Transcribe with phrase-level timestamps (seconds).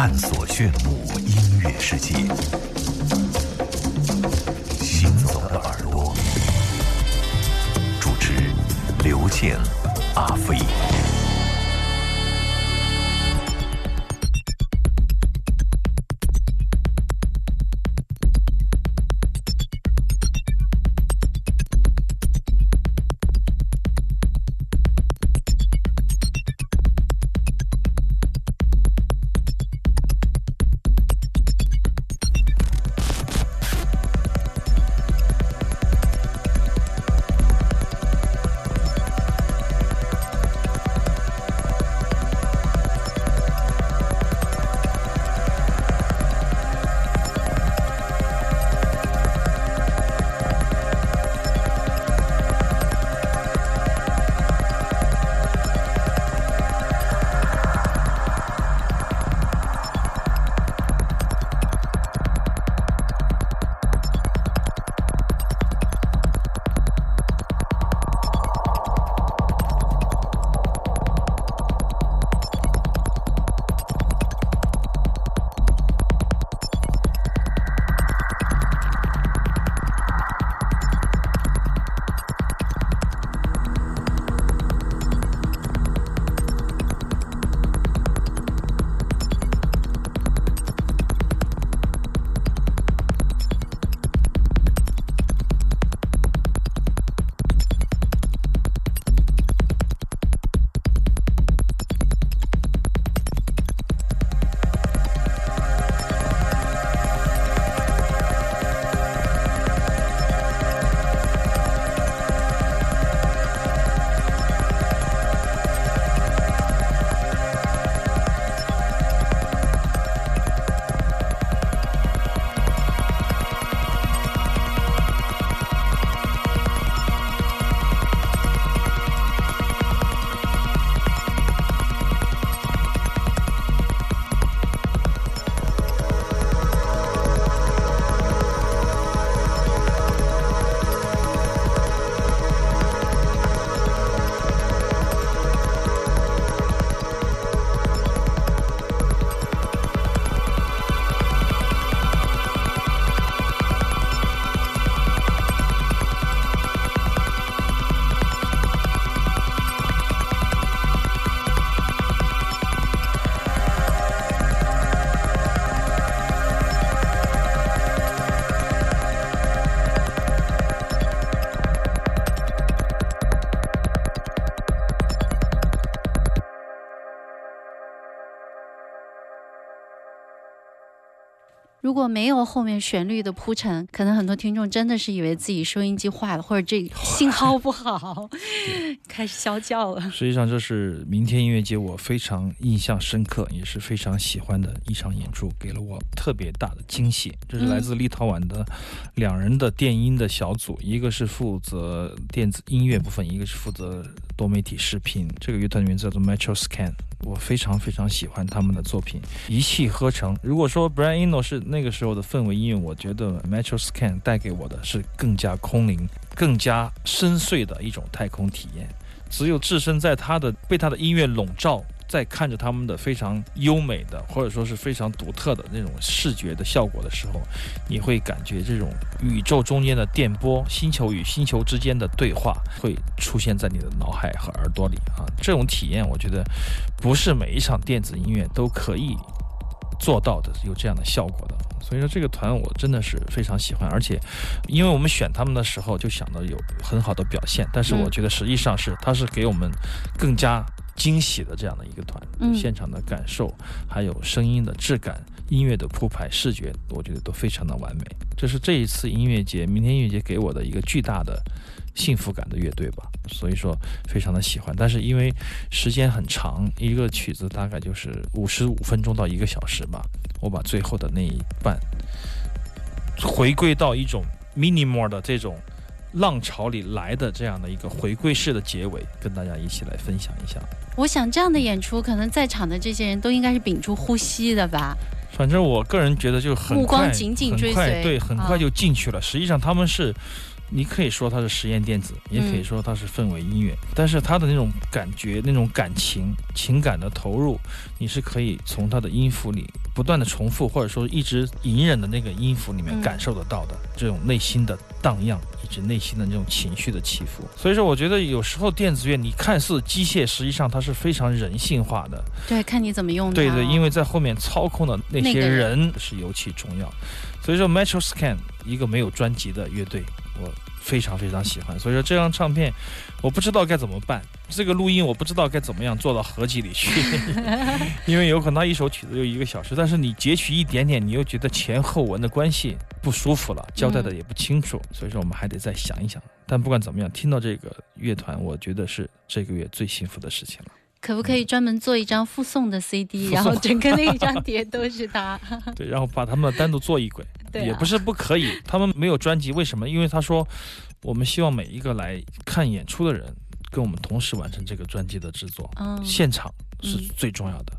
[0.00, 2.14] 探索炫舞音乐世界。
[4.80, 6.14] 行走的耳朵，
[7.98, 8.32] 主持
[9.02, 9.58] 刘健、
[10.14, 10.56] 阿飞。
[181.88, 188.28] 如果没有后面旋律的铺陈，可能很多听众真的是以为自己收音机坏了，或者这 信号不好，
[189.08, 190.10] 开始啸叫了。
[190.10, 197.32] 实际上，这是明天音乐节我非常印象深刻，也是非常喜欢的一场演出，给了我特别大的惊喜。
[197.48, 198.62] 这是来自立陶宛的
[199.14, 204.04] 两人的电音的小组，一个是负责电子音乐部分，一个是负责
[204.36, 205.26] 多媒体视频。
[205.40, 206.92] 这个乐团的名字叫做 Metro Scan。
[207.24, 210.36] 我非常非常喜欢他们的作品，一气呵成。
[210.42, 218.88] 如果说 Brian Eno 是那个时候的氛围音乐，我觉得 Metro Scan 带给我的是更加空灵、更加深邃的一种太空体验。
[219.30, 221.84] 只有置身在他的被他的音乐笼罩。
[222.08, 227.42] 在看着他们的非常优美的，或者说是非常独特的那种视觉的效果的时候，
[227.86, 228.88] 你会感觉这种
[229.22, 235.28] 宇宙中间的电波、星球与星球之间的对话会出现在你的脑海和耳朵里啊！
[235.36, 236.42] 这种体验，我觉得
[236.96, 239.14] 不是每一场电子音乐都可以
[240.00, 241.54] 做到的，有这样的效果的。
[241.82, 244.18] 所以说，这个团我真的是非常喜欢，而且
[244.66, 249.70] 因为我们选他们的时候就想到有很好的表现，但是我觉得实际上是他是给我们
[250.18, 250.64] 更加。
[250.98, 252.20] 惊喜的这样的一个团，
[252.54, 253.54] 现场的感受，
[253.88, 258.04] 还有声音的质感、音乐的铺排、视觉，我觉得都非常的完美。
[258.36, 261.40] 这是这一次音乐节，明天音乐节给我的一个巨大的
[261.94, 263.76] 幸福感的乐队吧，所以说
[264.08, 264.74] 非常的喜欢。
[264.76, 265.32] 但是因为
[265.70, 270.04] 时间很长，一个曲子大概就是五十五分钟到一个小时吧，
[270.40, 271.78] 我把最后的那一半
[273.22, 274.24] 回归到一种
[274.56, 275.56] minimal 的这种
[276.18, 280.60] 浪潮里来的这样的一个回归式的结尾，跟大家一起来分享一下。
[280.96, 284.96] 我想这样的演出，可能在场的这些人都应该是屏住呼吸的吧。
[285.30, 289.22] 反正我个人觉得就很目光快，紧紧追很快，随对，很啊快就进去了。
[289.22, 290.12] 实际上他们是，
[290.70, 297.60] 你可以说它是实验电子，也可以嗯说它是氛围音乐，但是它的那种感觉、那种感情、情感的投入，
[297.98, 299.66] 你是可以从它的音符里
[299.98, 307.42] 不断的重复，或者说一直隐忍的那个音符里面嗯感受得到的、这种内心的荡漾，以及内心的那种情绪的起伏。
[307.56, 312.22] 所以说，我觉得有时候电子乐你看似机械，实际上它是非常人性化的。
[312.46, 313.34] 对，看你怎么用它。
[313.34, 315.50] 对对，因为在后面操控的那些人
[315.80, 316.88] 人是尤其重要。
[317.42, 320.04] 所以说，Metro Scan 一个没有专辑的乐队，
[320.40, 320.48] 我
[320.88, 321.78] 非常非常喜欢。
[321.78, 322.72] 所以说这张唱片，
[323.20, 324.22] 我不知道该怎么办。
[324.48, 326.88] 这个录音我不知道该怎么样做到合集里去，
[328.06, 334.80] 因为有可能它一首曲子就一个小时，但是你截取一点点，你又觉得前后文的关系不舒服了，交代的也不清楚。
[334.90, 336.22] 所以说我们还得再想一想。
[336.46, 340.72] 但不管怎么样，听到这个乐团，我觉得是这个月最幸福的事情了。
[341.00, 345.38] 可不可以专门做一张附送的 CD，然后整个那一张碟都是他？
[345.76, 348.52] 对，然后把他们单独做一轨，对啊也不是不可以。
[348.64, 349.88] 他们没有专辑，为什么？
[349.88, 350.46] 因为他说，
[351.02, 353.24] 我们希望每一个来看演出的人，
[353.70, 356.52] 跟我们同时完成这个专辑的制作，嗯，现场
[356.82, 357.72] 是嗯最重要的。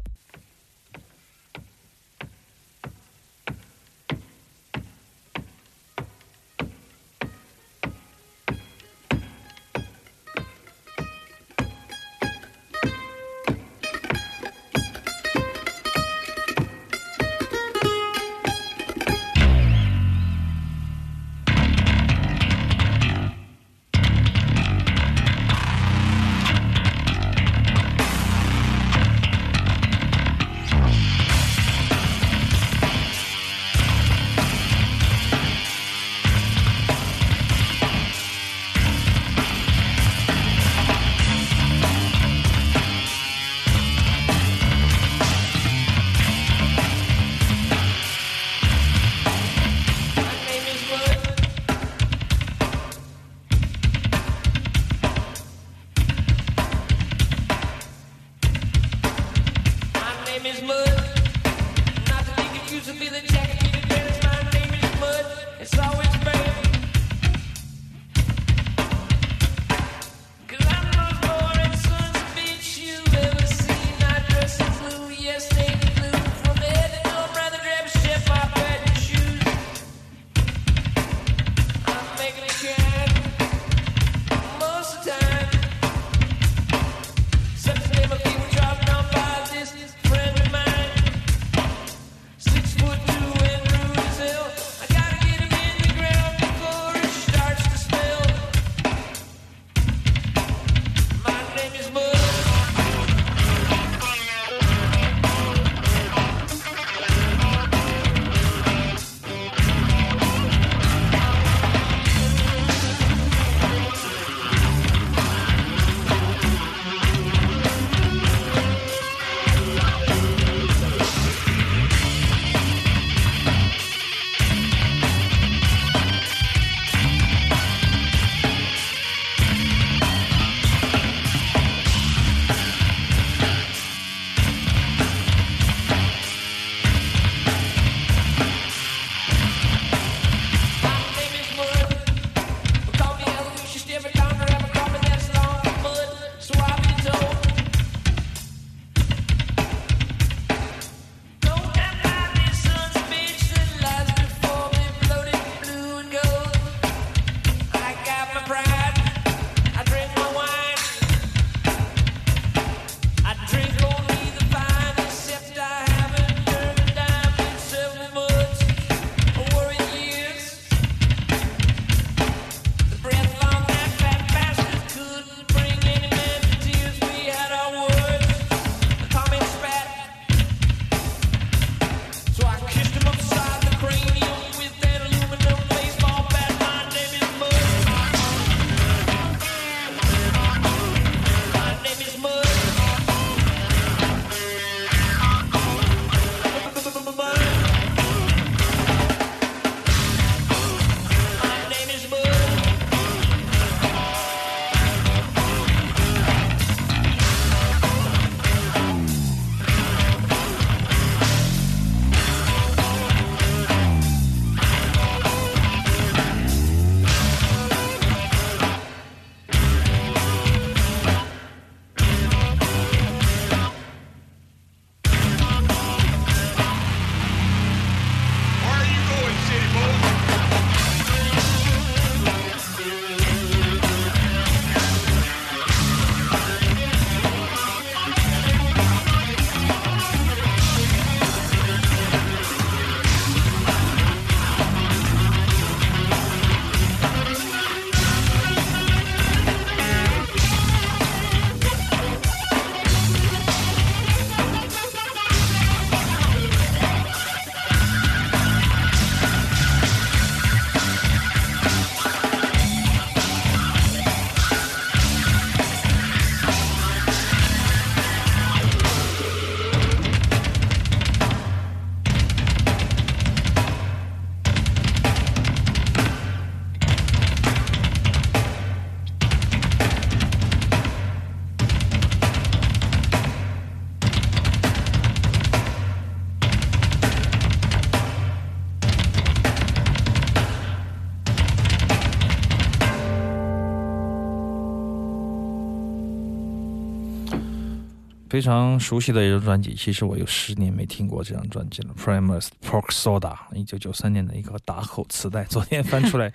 [298.39, 301.93] 非常熟悉的一张专辑，其实我有十年没听过这张专辑了。
[302.01, 306.31] Primus Pork Soda，一九九三年的一个打口磁带， 昨天翻出来，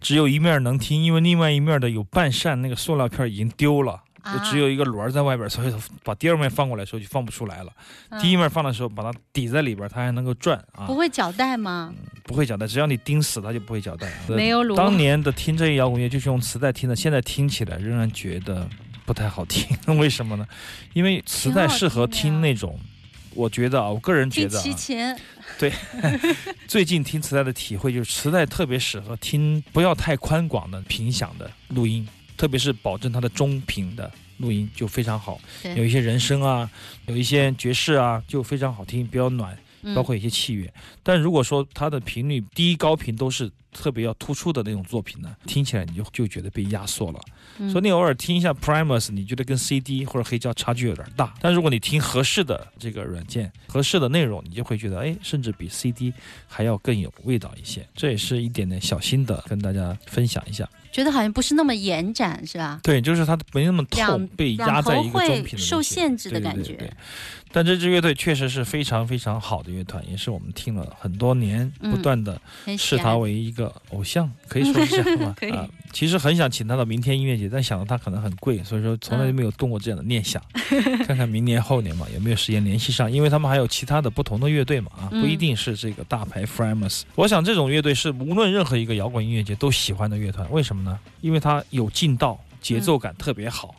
[0.00, 4.04] 只有一面能听，因为另外一面的有半扇那个塑料片已经丢了。
[4.24, 5.74] 就啊只有一个轮儿在外边，所以
[6.04, 7.72] 把第二面放过来的时候就放不出来了。
[8.20, 11.92] 第一面放的时候把它抵在里边，它还能够转啊不，会搅带吗？
[12.22, 14.08] 不会搅带，只要你钉死它就不会搅带。
[14.28, 18.68] 没有卤当年的听这些摇滚乐就是用磁带听的，现在听起来仍然觉得
[19.08, 20.46] 不太好听， 为什么呢？
[20.92, 22.78] 因为磁带适合听那种，
[23.34, 25.16] 我觉得啊，我个人觉得、啊，齐秦，
[26.68, 35.40] 最近听磁带的体会就是，磁带特别适合听不要太宽广的频响的录音，特别是保证它的中频的录音就非常好。
[35.74, 36.70] 有，一些人声啊，
[37.06, 39.54] 有一些爵士啊，就非常好听，比较暖。
[39.54, 40.70] 嗯包括一些器乐。
[41.04, 47.20] 但如果说它的频率低高频都是特别要突出的那种作品呢，听起来你就就觉得被压缩了。
[47.60, 51.34] 嗯所以你偶尔听一下 Primus，你觉得跟 CD 或者黑胶差距有点大。
[51.40, 56.12] 但如果你听合适的这个软件、合适的内容，你就会觉得，哎，甚至比 CD
[56.46, 57.84] 还要更有味道一些。
[57.96, 60.68] 这也是一点点小心的，跟大家分享一下。
[60.92, 62.80] 觉得好像不是那么延展，是吧？
[62.82, 66.92] 对，就是它没那么透，被压在一个中会频的受限制的感觉对对。
[67.50, 72.40] 但这支乐队确实是非常非常好的乐团，也是我们听了很多年，嗯不断的
[72.78, 73.57] 视它为一个
[73.90, 75.34] 偶像，可以说是这样吗？
[75.38, 80.42] 可以啊，其实很想请他到明天音乐节，但想到他可能很贵，所以说从来就没有动过这样的念想。
[81.06, 83.10] 看看明年后年嘛，有没有时间联系上？
[83.10, 87.02] 因为他们还有其他的不同的乐队嘛，啊，嗯不一定是这个大牌 Framus。
[87.14, 90.98] 我想这种乐队是无论任何一个摇滚音乐节都喜欢的乐团，为什么呢？
[91.20, 93.74] 因为它有劲道，节奏感特别好。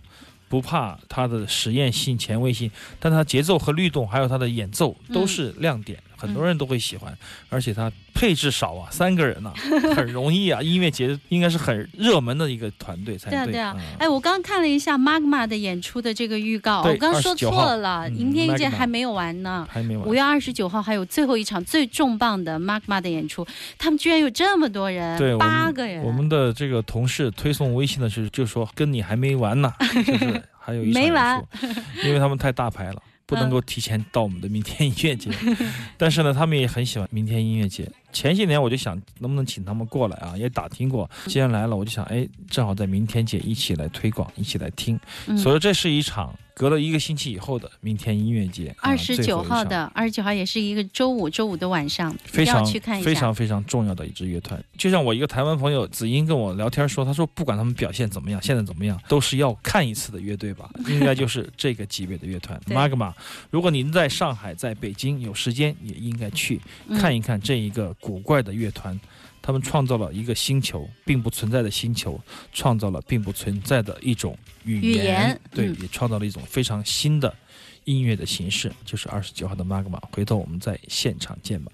[0.48, 7.18] 不怕它的实验性、前卫性，但它节奏和律动，还有它的演奏都是亮点，很多人都会喜欢。
[7.50, 9.54] 而且它配置少啊，三个人呐、
[9.96, 10.62] 很容易啊。
[10.62, 19.66] 音乐节应该是很热门的一个团队才对啊对啊嗯，哎，我刚刚看了一下 Magma 的演出的这个预告，我刚刚说错了，嗯明天音节还没有完呢。
[19.72, 20.14] 还没完五。
[20.14, 23.48] 月二十九号还有最后一场最重磅的 Magma 的演出，
[23.78, 29.74] 他们居然有这么多人，对，八个人，我们的这个同事推送微信的时候就说跟你还没完呢，
[30.06, 31.68] 就是还有一场演没完出，
[32.08, 33.02] 因为他们太大牌了。
[33.30, 35.30] 不能够提前到我们的明天音乐节，
[35.98, 37.88] 但是呢，他们也很喜欢明天音乐节。
[38.12, 41.10] 前些年我就想能不能请他们过来啊，也打听过。
[41.28, 45.00] 既然来了，我就想，哎，正好在明天节一起来推广，一起来听。
[45.28, 53.06] 嗯所以这是一场隔了一个星期以后的明天音乐节，啊二十九号，的，二十九号也是一个周五，周五的晚上，非常去看一下。
[53.06, 54.62] 非常非常重要的一支乐团。
[54.78, 63.14] 就像我一个台湾朋友子英跟我聊天说，他说不管他们表现怎么样，现在怎么样，都是要看一次的乐队吧，应该就是这个级别的乐团 对 Magma。
[63.50, 69.00] 如果您在上海、在北京有时间，也应该去嗯看一看这一个古怪的乐团。
[69.42, 72.20] 他们创造了一个星球，并不存在的星球，
[72.54, 77.34] 创造了并不存在的一种语语言对，嗯也创造了一种非常新的
[77.86, 80.00] 音乐的形式，就是二十九号的 Magma。
[80.12, 81.72] 回头我们在现场见吧。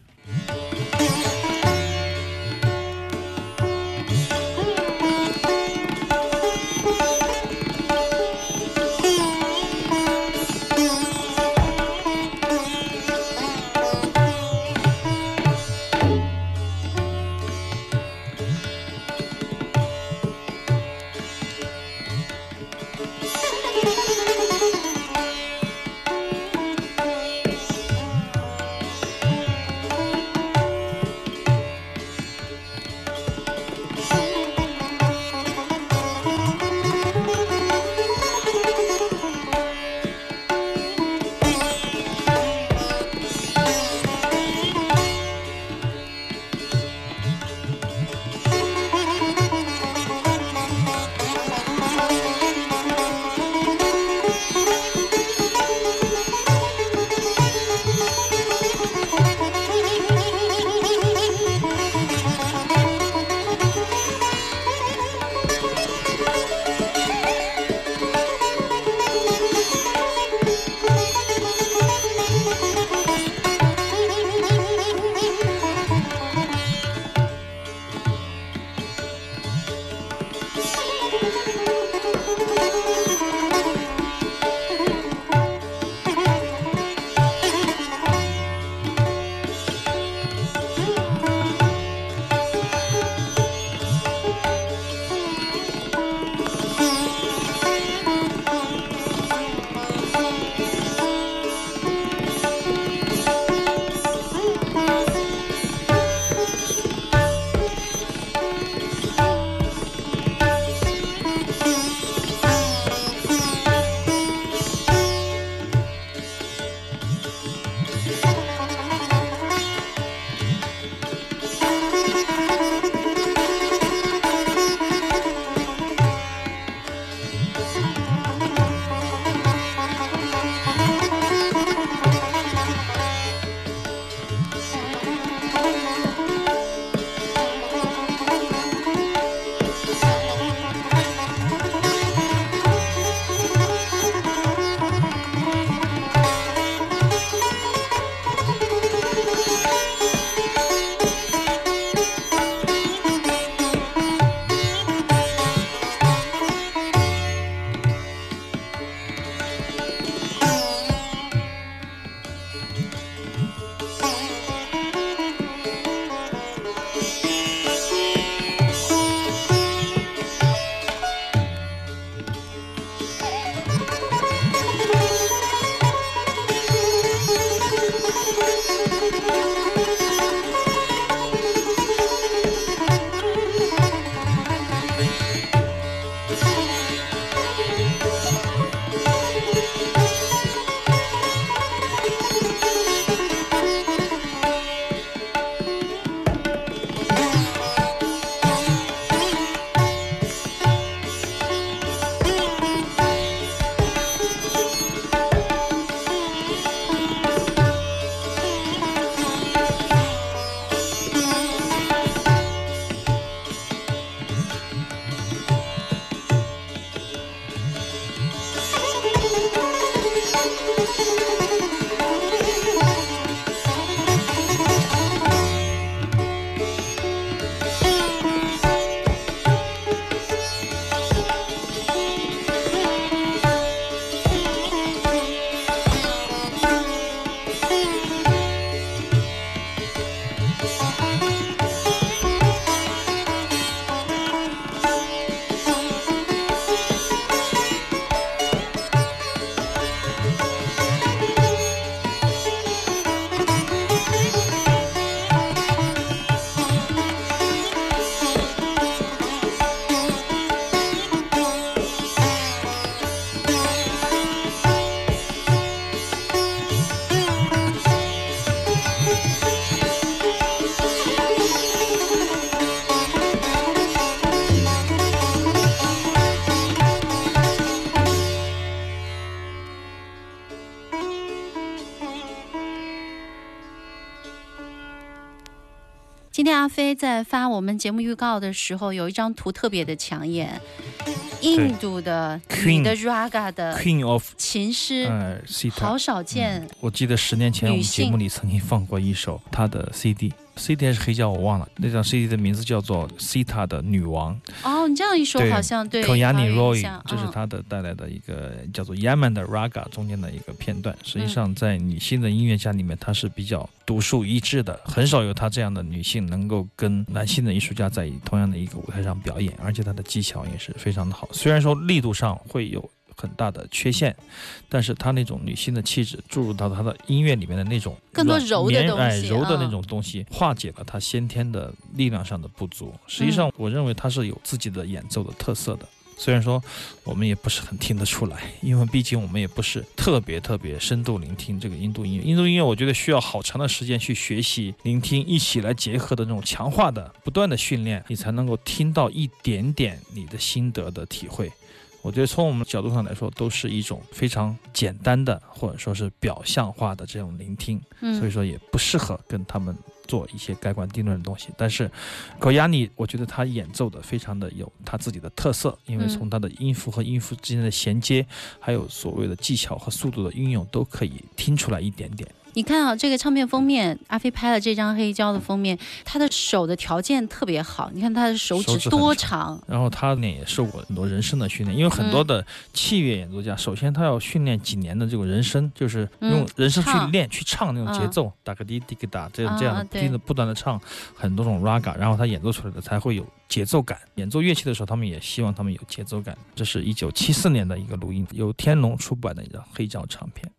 [286.96, 290.60] 在发我们节目预告的时候，有一张图特别的抢眼，
[291.42, 295.08] 印度的 Queen 女的 raga 的 Queen of 琴师，
[295.72, 296.68] 好少见。
[296.80, 299.92] 我记得十年前我们节目里曾经放过一首他的
[300.56, 310.96] CD，CD 还是黑胶我忘了，那张 CD 的名字叫做 Sita 的女王哦，你这样一说，好像对好有印 Roy，象这是他的带来的一个叫做 Yaman 的 Raga 中间的一个片段。
[311.04, 321.28] 实际嗯上，在女性的音乐家里面，她是比较独树一帜的，很少有她这样的女性能够跟男性的艺术家在同样的一个舞台上表演，而且她的技巧也是非常的好。
[321.32, 324.16] 虽然说力度上会有很大的缺陷，
[324.70, 332.94] 但是她那种女性的气质注入到她的音乐里面的那种更多柔的东西嗯柔的那种东西，化解了她先天的力量上的不足。
[333.08, 335.88] 实际嗯上，我认为她是有自己的演奏的特色的。
[336.18, 336.64] 虽然说
[337.04, 342.24] 我们也不是很听得出来，因为毕竟我们也不是特别特别深度聆听这个印度音乐。
[342.24, 351.52] 印度音乐我觉得需要好长的时间去学习、聆听，一起来结合的那种强化的、不断的训练，你才能够听到一点点你的心得的体会。
[352.06, 357.82] 我觉得从我们角度上来说，都是一种非常简单的，或者说是表象化的这种聆听。
[358.02, 361.50] 嗯所以说也不适合跟他们做一些盖棺定论的东西。
[361.58, 361.90] 但是
[362.40, 368.24] g o y a n i 我觉得他演奏的非常的有他自己的特色，因为嗯从他的音符和音符之间的衔接，
[368.60, 372.30] 还有所谓的技巧和速度的运用，都可以听出来一点点。
[372.56, 377.92] 你看啊，这个唱片封面，阿飞拍了这张黑胶的封面，他的手的条件特别好。
[377.94, 390.80] 你看他的手手指多长长，然后他呢也受过很多人声的训练，因为很多嗯的器乐演奏家，首先他要训练几年的这种人声，就是用嗯人声去唱练、去唱那种节嗯奏，打个滴滴个哒，这样啊这样不停的不断的唱
[391.14, 394.00] 很多种 raga，然后他演奏出来的才会有节奏感。
[394.16, 396.38] 演奏乐器的时候，他们也希望他们有节奏感。
[396.56, 400.50] 这是一九七四年的一个录音，由天龙出版的一张黑胶唱片。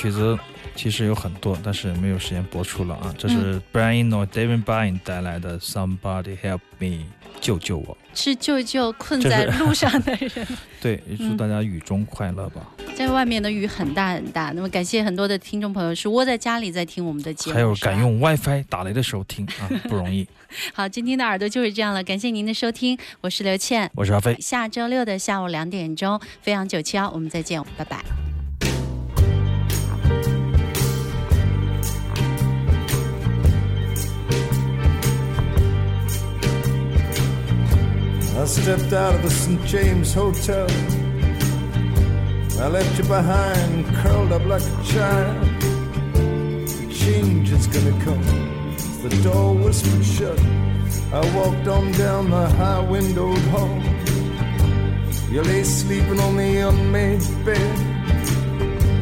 [0.00, 0.38] 曲子
[0.74, 3.14] 其实有很多，但是没有时间播出了啊。
[3.18, 7.04] 这是 Brian or David Bryan 带来的 Somebody Help Me，
[7.38, 7.94] 救救我。
[8.14, 10.46] 是救救困在路上的人。
[10.80, 12.66] 对，祝大家雨中快乐吧。
[12.94, 20.26] 在外面的雨很大很大，那么感谢很多的听众朋友是窝在家里在听我们的节目，还有敢用 WiFi 打雷的时候听啊， 不容易。
[20.72, 23.90] 好，今天的耳朵就是这样了，感谢您的收听，我是刘倩。
[23.94, 24.34] 我是阿飞。
[24.40, 28.29] 下周六的下午两点钟，飞扬九七幺，我们再见，拜拜。
[38.40, 39.62] I stepped out of the St.
[39.66, 40.66] James Hotel.
[42.58, 45.46] I left you behind, curled up like a child.
[46.14, 48.24] The change is gonna come.
[49.02, 50.40] The door whispered shut.
[51.12, 53.78] I walked on down the high windowed hall.
[55.30, 57.76] You lay sleeping on the unmade bed.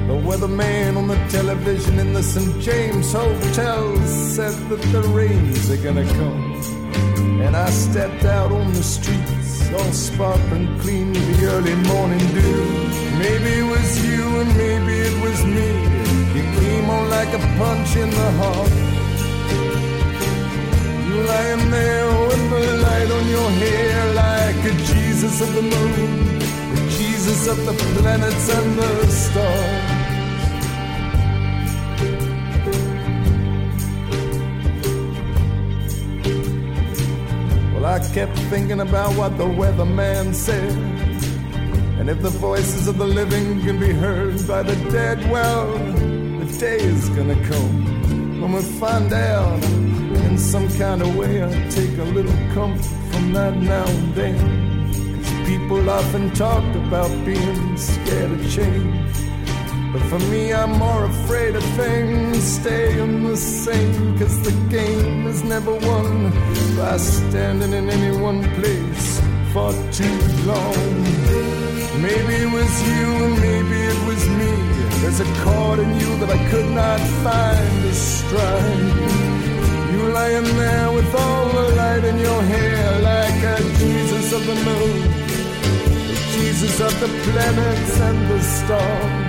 [0.09, 2.61] The weatherman on the television in the St.
[2.61, 6.77] James Hotel said that the rains are gonna come.
[7.18, 12.64] And I stepped out on the streets, all sparkling clean the early morning dew.
[13.18, 15.70] Maybe it was you and maybe it was me.
[16.37, 18.72] You came on like a punch in the heart.
[21.07, 26.38] You lying there with the light on your hair like a Jesus of the moon,
[26.74, 29.97] the Jesus of the planets and the stars.
[37.88, 40.72] I kept thinking about what the weatherman said.
[41.98, 46.57] And if the voices of the living can be heard by the dead, well, the
[46.61, 49.64] day is gonna come when we find out.
[50.29, 54.37] In some kind of way, I take a little comfort from that now and then.
[54.92, 59.16] Cause people often talk about being scared of change.
[59.94, 64.18] But for me, I'm more afraid of things staying same.
[64.18, 66.31] Cause the game is never won
[66.77, 69.20] by standing in any one place
[69.53, 70.18] for too
[70.51, 71.03] long.
[72.03, 74.53] Maybe it was you and maybe it was me.
[75.01, 79.29] There's a chord in you that I could not find to strike.
[79.92, 84.55] You lying there with all the light in your hair like a Jesus of the
[84.68, 85.01] moon,
[86.11, 89.27] the Jesus of the planets and the stars.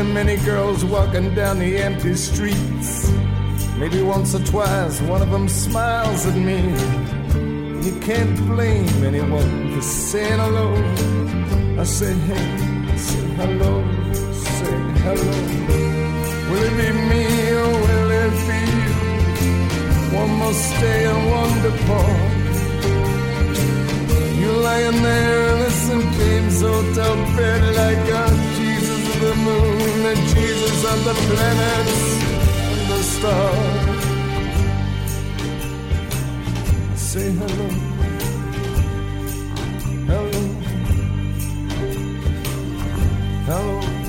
[0.00, 3.10] The many girls walking down the empty streets.
[3.76, 6.60] Maybe once or twice one of them smiles at me.
[7.86, 10.68] You can't blame anyone for saying hello.
[11.82, 13.72] I say hey, say hello,
[14.54, 15.34] say hello.
[16.48, 17.24] Will it be me
[17.62, 18.92] or will it be you?
[20.20, 22.32] One must stay and one depart.
[24.40, 26.06] You're lying there in the St.
[26.16, 28.49] James Hotel bed like a
[29.30, 31.98] the moon, the Jesus of the planets
[32.72, 33.96] and the stars.
[36.96, 37.68] Say hello,
[40.08, 40.40] hello,
[43.46, 43.99] hello.